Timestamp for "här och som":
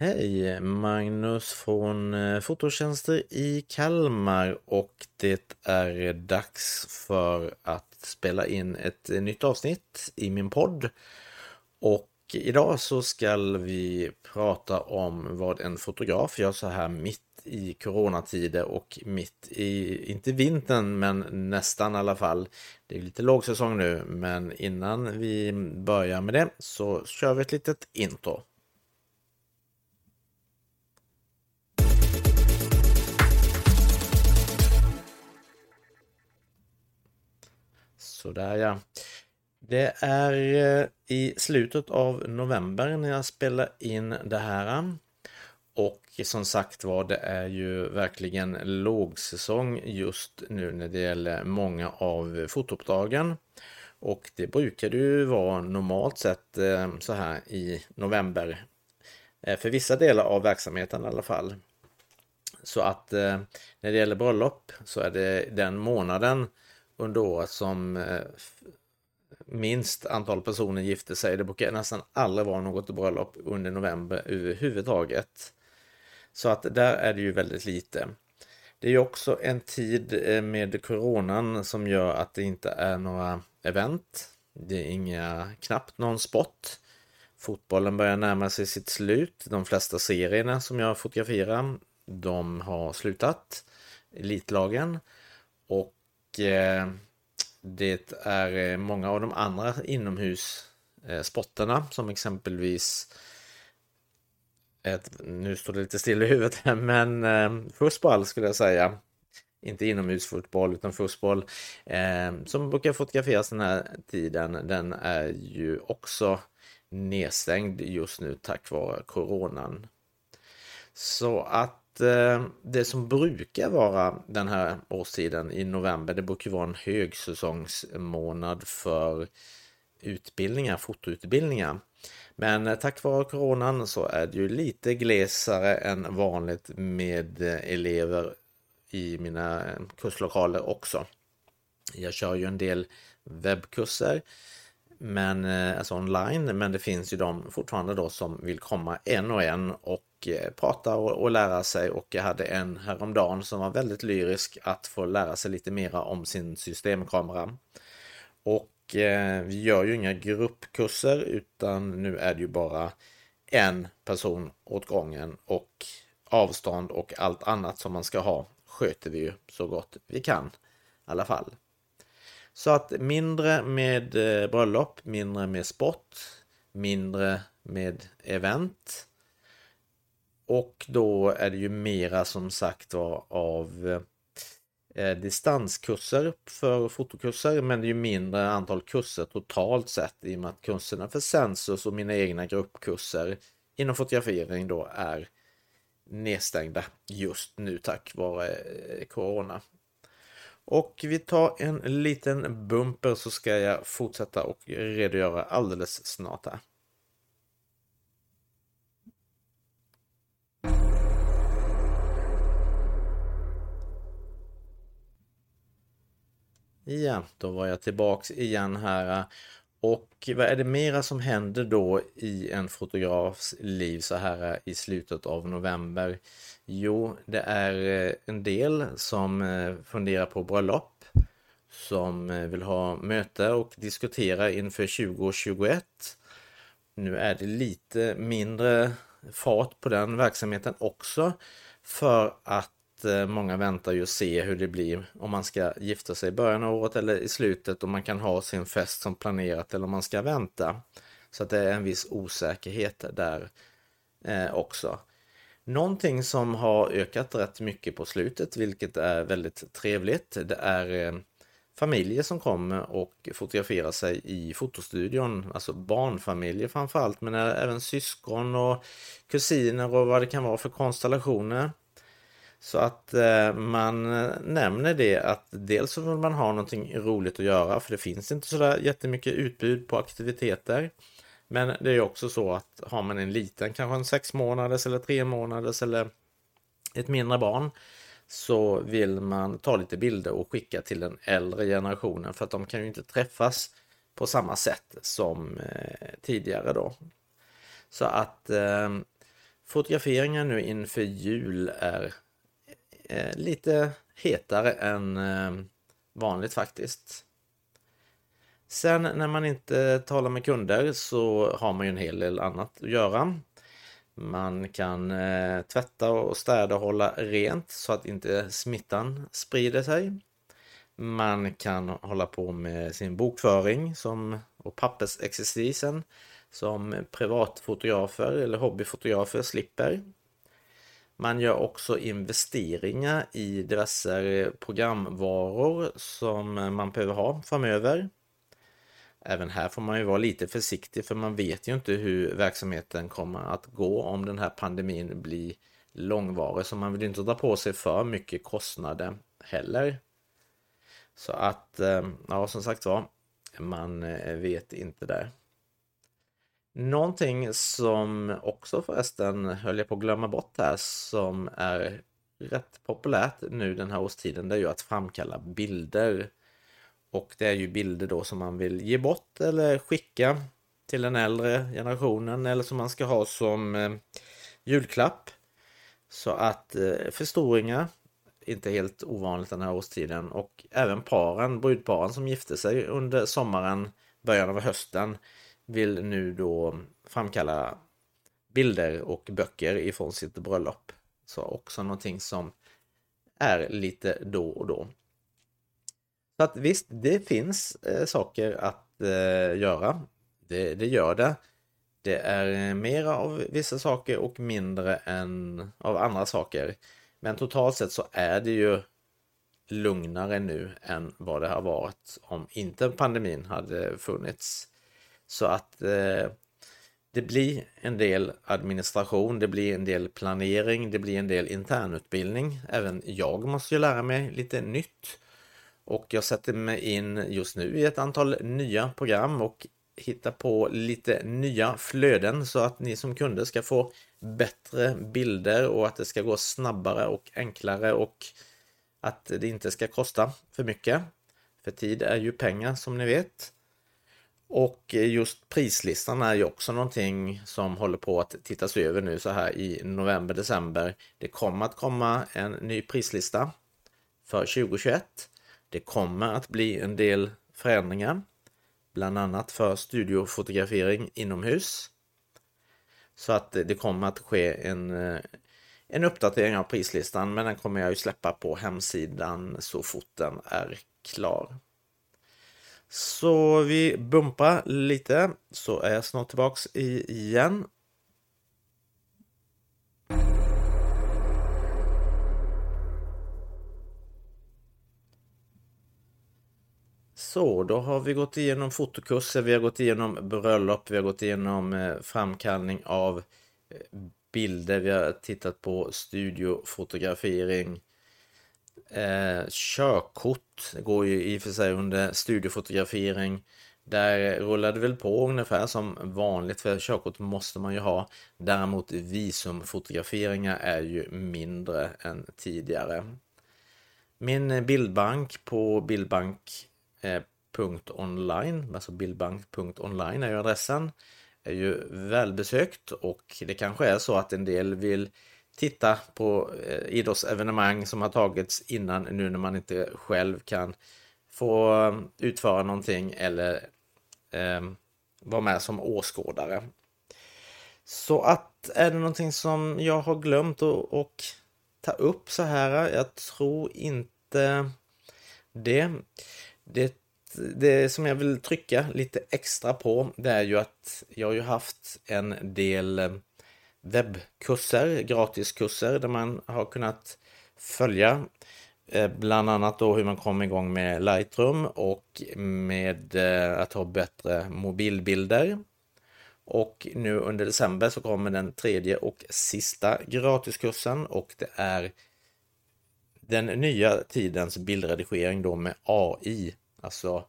44.38-46.44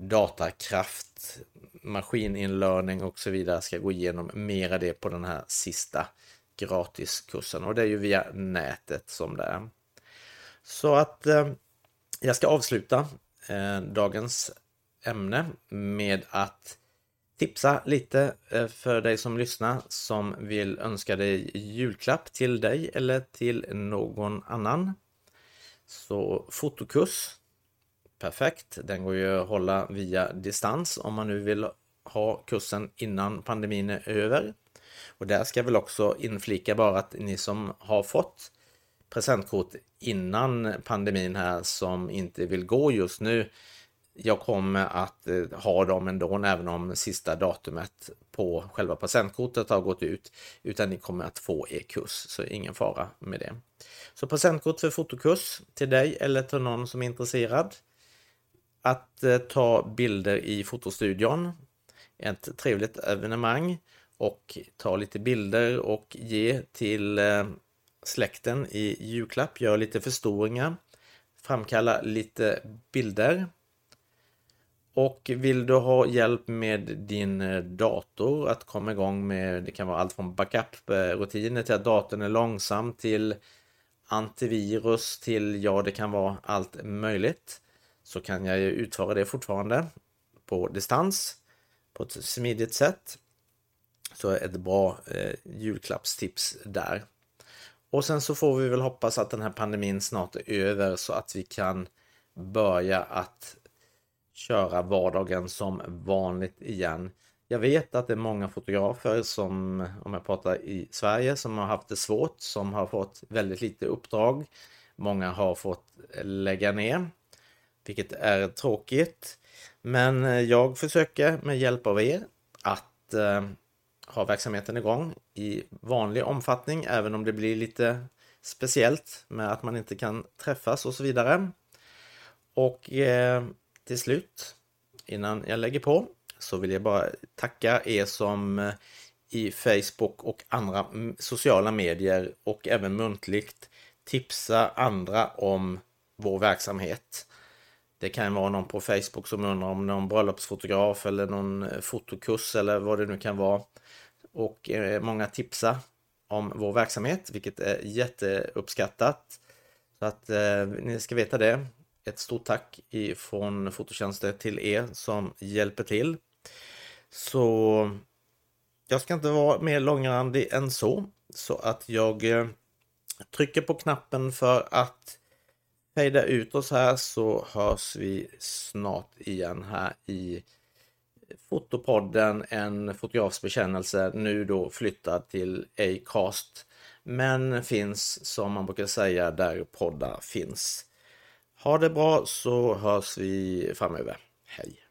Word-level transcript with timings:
datakraft, 0.00 1.38
maskininlärning 1.72 3.02
och 3.02 3.18
så 3.18 3.30
vidare 3.30 3.60
ska 3.60 3.78
gå 3.78 3.92
igenom 3.92 4.30
mera 4.34 4.78
det 4.78 4.92
på 4.92 5.08
den 5.08 5.24
här 5.24 5.44
sista 5.48 6.08
gratiskursen 6.56 7.64
och 7.64 7.74
det 7.74 7.82
är 7.82 7.86
ju 7.86 7.96
via 7.96 8.26
nätet 8.32 9.10
som 9.10 9.36
det 9.36 9.44
är. 9.44 9.68
Så 10.62 10.94
att 10.94 11.26
eh, 11.26 11.52
jag 12.20 12.36
ska 12.36 12.46
avsluta 12.46 13.08
eh, 13.48 13.80
dagens 13.80 14.50
ämne 15.04 15.46
med 15.68 16.24
att 16.30 16.78
tipsa 17.38 17.82
lite 17.86 18.34
eh, 18.48 18.66
för 18.66 19.00
dig 19.00 19.18
som 19.18 19.38
lyssnar 19.38 19.82
som 19.88 20.36
vill 20.38 20.78
önska 20.78 21.16
dig 21.16 21.50
julklapp 21.54 22.32
till 22.32 22.60
dig 22.60 22.90
eller 22.94 23.20
till 23.20 23.66
någon 23.70 24.42
annan. 24.46 24.92
Så 25.86 26.46
fotokurs, 26.50 27.36
perfekt. 28.20 28.78
Den 28.84 29.04
går 29.04 29.14
ju 29.14 29.40
att 29.40 29.48
hålla 29.48 29.86
via 29.90 30.32
distans 30.32 30.98
om 31.02 31.14
man 31.14 31.28
nu 31.28 31.38
vill 31.38 31.66
ha 32.04 32.36
kursen 32.36 32.90
innan 32.96 33.42
pandemin 33.42 33.90
är 33.90 34.08
över. 34.08 34.54
Och 35.18 35.26
där 35.26 35.44
ska 35.44 35.60
jag 35.60 35.64
väl 35.64 35.76
också 35.76 36.16
inflika 36.18 36.74
bara 36.74 36.98
att 36.98 37.14
ni 37.18 37.36
som 37.36 37.72
har 37.78 38.02
fått 38.02 38.52
presentkort 39.10 39.74
innan 39.98 40.74
pandemin 40.84 41.36
här 41.36 41.62
som 41.62 42.10
inte 42.10 42.46
vill 42.46 42.64
gå 42.64 42.92
just 42.92 43.20
nu. 43.20 43.50
Jag 44.12 44.40
kommer 44.40 44.86
att 44.86 45.26
eh, 45.26 45.60
ha 45.60 45.84
dem 45.84 46.08
ändå 46.08 46.44
även 46.44 46.68
om 46.68 46.96
sista 46.96 47.36
datumet 47.36 48.10
på 48.30 48.64
själva 48.72 48.96
presentkortet 48.96 49.70
har 49.70 49.80
gått 49.80 50.02
ut. 50.02 50.32
Utan 50.62 50.90
ni 50.90 50.96
kommer 50.96 51.24
att 51.24 51.38
få 51.38 51.66
er 51.70 51.80
kurs, 51.80 52.10
så 52.10 52.44
ingen 52.44 52.74
fara 52.74 53.08
med 53.18 53.40
det. 53.40 53.54
Så 54.14 54.26
presentkort 54.26 54.80
för 54.80 54.90
fotokurs 54.90 55.60
till 55.74 55.90
dig 55.90 56.16
eller 56.20 56.42
till 56.42 56.58
någon 56.58 56.86
som 56.86 57.02
är 57.02 57.06
intresserad. 57.06 57.74
Att 58.82 59.22
eh, 59.22 59.38
ta 59.38 59.94
bilder 59.96 60.36
i 60.36 60.64
fotostudion. 60.64 61.52
Ett 62.18 62.58
trevligt 62.58 62.98
evenemang 62.98 63.78
och 64.16 64.58
ta 64.76 64.96
lite 64.96 65.18
bilder 65.18 65.78
och 65.78 66.16
ge 66.20 66.62
till 66.62 67.18
eh, 67.18 67.48
släkten 68.02 68.66
i 68.70 68.96
julklapp, 69.00 69.60
gör 69.60 69.76
lite 69.76 70.00
förstoringar, 70.00 70.76
framkalla 71.42 72.02
lite 72.02 72.60
bilder. 72.92 73.46
Och 74.94 75.30
vill 75.36 75.66
du 75.66 75.74
ha 75.74 76.06
hjälp 76.06 76.48
med 76.48 76.80
din 76.98 77.40
eh, 77.40 77.62
dator 77.62 78.48
att 78.48 78.64
komma 78.64 78.92
igång 78.92 79.26
med, 79.26 79.64
det 79.64 79.70
kan 79.70 79.86
vara 79.86 79.98
allt 79.98 80.12
från 80.12 80.34
backup-rutiner 80.34 81.62
till 81.62 81.74
att 81.74 81.84
datorn 81.84 82.22
är 82.22 82.28
långsam 82.28 82.92
till 82.92 83.34
antivirus 84.06 85.20
till, 85.20 85.64
ja 85.64 85.82
det 85.82 85.90
kan 85.90 86.10
vara 86.10 86.36
allt 86.42 86.84
möjligt. 86.84 87.60
Så 88.10 88.20
kan 88.20 88.44
jag 88.44 88.58
ju 88.58 88.70
utföra 88.70 89.14
det 89.14 89.24
fortfarande 89.24 89.86
på 90.46 90.68
distans 90.68 91.36
på 91.92 92.02
ett 92.02 92.24
smidigt 92.24 92.74
sätt. 92.74 93.18
Så 94.14 94.30
ett 94.30 94.56
bra 94.56 94.98
eh, 95.06 95.34
julklappstips 95.44 96.56
där. 96.64 97.04
Och 97.90 98.04
sen 98.04 98.20
så 98.20 98.34
får 98.34 98.58
vi 98.58 98.68
väl 98.68 98.80
hoppas 98.80 99.18
att 99.18 99.30
den 99.30 99.42
här 99.42 99.50
pandemin 99.50 100.00
snart 100.00 100.36
är 100.36 100.64
över 100.64 100.96
så 100.96 101.12
att 101.12 101.36
vi 101.36 101.42
kan 101.42 101.86
börja 102.34 103.02
att 103.02 103.56
köra 104.34 104.82
vardagen 104.82 105.48
som 105.48 105.82
vanligt 105.86 106.62
igen. 106.62 107.10
Jag 107.48 107.58
vet 107.58 107.94
att 107.94 108.06
det 108.06 108.12
är 108.12 108.16
många 108.16 108.48
fotografer 108.48 109.22
som, 109.22 109.86
om 110.04 110.14
jag 110.14 110.26
pratar 110.26 110.62
i 110.62 110.88
Sverige, 110.90 111.36
som 111.36 111.58
har 111.58 111.66
haft 111.66 111.88
det 111.88 111.96
svårt, 111.96 112.40
som 112.40 112.72
har 112.72 112.86
fått 112.86 113.22
väldigt 113.28 113.60
lite 113.60 113.86
uppdrag. 113.86 114.46
Många 114.96 115.30
har 115.30 115.54
fått 115.54 115.84
lägga 116.22 116.72
ner, 116.72 117.10
vilket 117.84 118.12
är 118.12 118.48
tråkigt. 118.48 119.38
Men 119.82 120.24
eh, 120.24 120.40
jag 120.40 120.78
försöker 120.78 121.38
med 121.42 121.58
hjälp 121.58 121.86
av 121.86 122.00
er 122.00 122.22
att 122.62 123.14
eh, 123.14 123.44
ha 124.06 124.24
verksamheten 124.24 124.76
igång 124.76 125.14
i 125.34 125.62
vanlig 125.70 126.24
omfattning, 126.24 126.84
även 126.88 127.14
om 127.14 127.24
det 127.24 127.32
blir 127.32 127.56
lite 127.56 128.04
speciellt 128.42 129.24
med 129.28 129.52
att 129.52 129.62
man 129.62 129.76
inte 129.76 129.96
kan 129.96 130.24
träffas 130.36 130.86
och 130.86 130.94
så 130.94 131.02
vidare. 131.02 131.50
Och 132.54 132.92
eh, 132.92 133.44
till 133.84 133.98
slut, 133.98 134.54
innan 135.06 135.44
jag 135.46 135.58
lägger 135.58 135.80
på, 135.80 136.06
så 136.38 136.56
vill 136.56 136.70
jag 136.70 136.82
bara 136.82 137.08
tacka 137.34 137.82
er 137.84 138.04
som 138.04 138.58
eh, 138.58 138.72
i 139.30 139.50
Facebook 139.50 140.24
och 140.24 140.44
andra 140.48 140.86
sociala 141.18 141.70
medier 141.70 142.34
och 142.44 142.68
även 142.68 142.96
muntligt 142.96 143.70
tipsa 144.04 144.68
andra 144.68 145.26
om 145.26 145.80
vår 146.16 146.38
verksamhet. 146.38 147.26
Det 148.00 148.08
kan 148.08 148.34
vara 148.34 148.48
någon 148.48 148.68
på 148.68 148.80
Facebook 148.80 149.28
som 149.28 149.44
undrar 149.44 149.68
om 149.68 149.86
någon 149.86 150.08
bröllopsfotograf 150.08 151.06
eller 151.06 151.26
någon 151.26 151.62
eh, 151.62 151.80
fotokurs 151.80 152.56
eller 152.56 152.78
vad 152.78 152.98
det 152.98 153.06
nu 153.06 153.18
kan 153.18 153.36
vara 153.36 153.62
och 154.32 154.70
eh, 154.70 155.02
många 155.02 155.26
tipsar 155.26 155.76
om 156.28 156.52
vår 156.56 156.72
verksamhet, 156.72 157.30
vilket 157.32 157.60
är 157.60 157.80
jätteuppskattat. 157.84 159.40
Så 159.98 160.04
att 160.04 160.30
eh, 160.30 160.66
ni 160.66 161.00
ska 161.00 161.14
veta 161.14 161.38
det. 161.38 161.66
Ett 162.04 162.18
stort 162.18 162.44
tack 162.44 162.80
från 163.16 163.72
Fototjänster 163.72 164.32
till 164.32 164.58
er 164.58 164.88
som 164.92 165.34
hjälper 165.38 165.84
till. 165.84 166.16
Så 167.10 167.90
jag 168.88 169.00
ska 169.00 169.14
inte 169.14 169.30
vara 169.30 169.60
mer 169.60 169.80
långrandig 169.80 170.52
än 170.52 170.70
så. 170.70 171.04
Så 171.34 171.56
att 171.56 171.88
jag 171.88 172.24
eh, 172.24 172.46
trycker 173.36 173.60
på 173.60 173.74
knappen 173.74 174.32
för 174.32 174.68
att 174.70 175.18
fejda 175.94 176.24
ut 176.24 176.54
oss 176.54 176.70
här 176.70 176.96
så 176.96 177.46
hörs 177.52 177.96
vi 177.96 178.30
snart 178.38 179.10
igen 179.18 179.62
här 179.62 179.94
i 180.06 180.42
Fotopodden, 181.48 182.44
en 182.48 182.94
fotografs 182.94 183.42
bekännelse, 183.42 184.10
nu 184.14 184.44
då 184.44 184.70
flyttad 184.70 185.28
till 185.28 185.66
Acast. 185.78 186.66
Men 187.02 187.64
finns, 187.64 188.26
som 188.26 188.52
man 188.52 188.66
brukar 188.66 188.86
säga, 188.86 189.30
där 189.30 189.64
poddar 189.64 190.20
finns. 190.22 190.86
Ha 191.62 191.78
det 191.78 191.90
bra 191.90 192.22
så 192.26 192.74
hörs 192.74 193.18
vi 193.18 193.72
framöver. 193.74 194.16
Hej! 194.46 194.89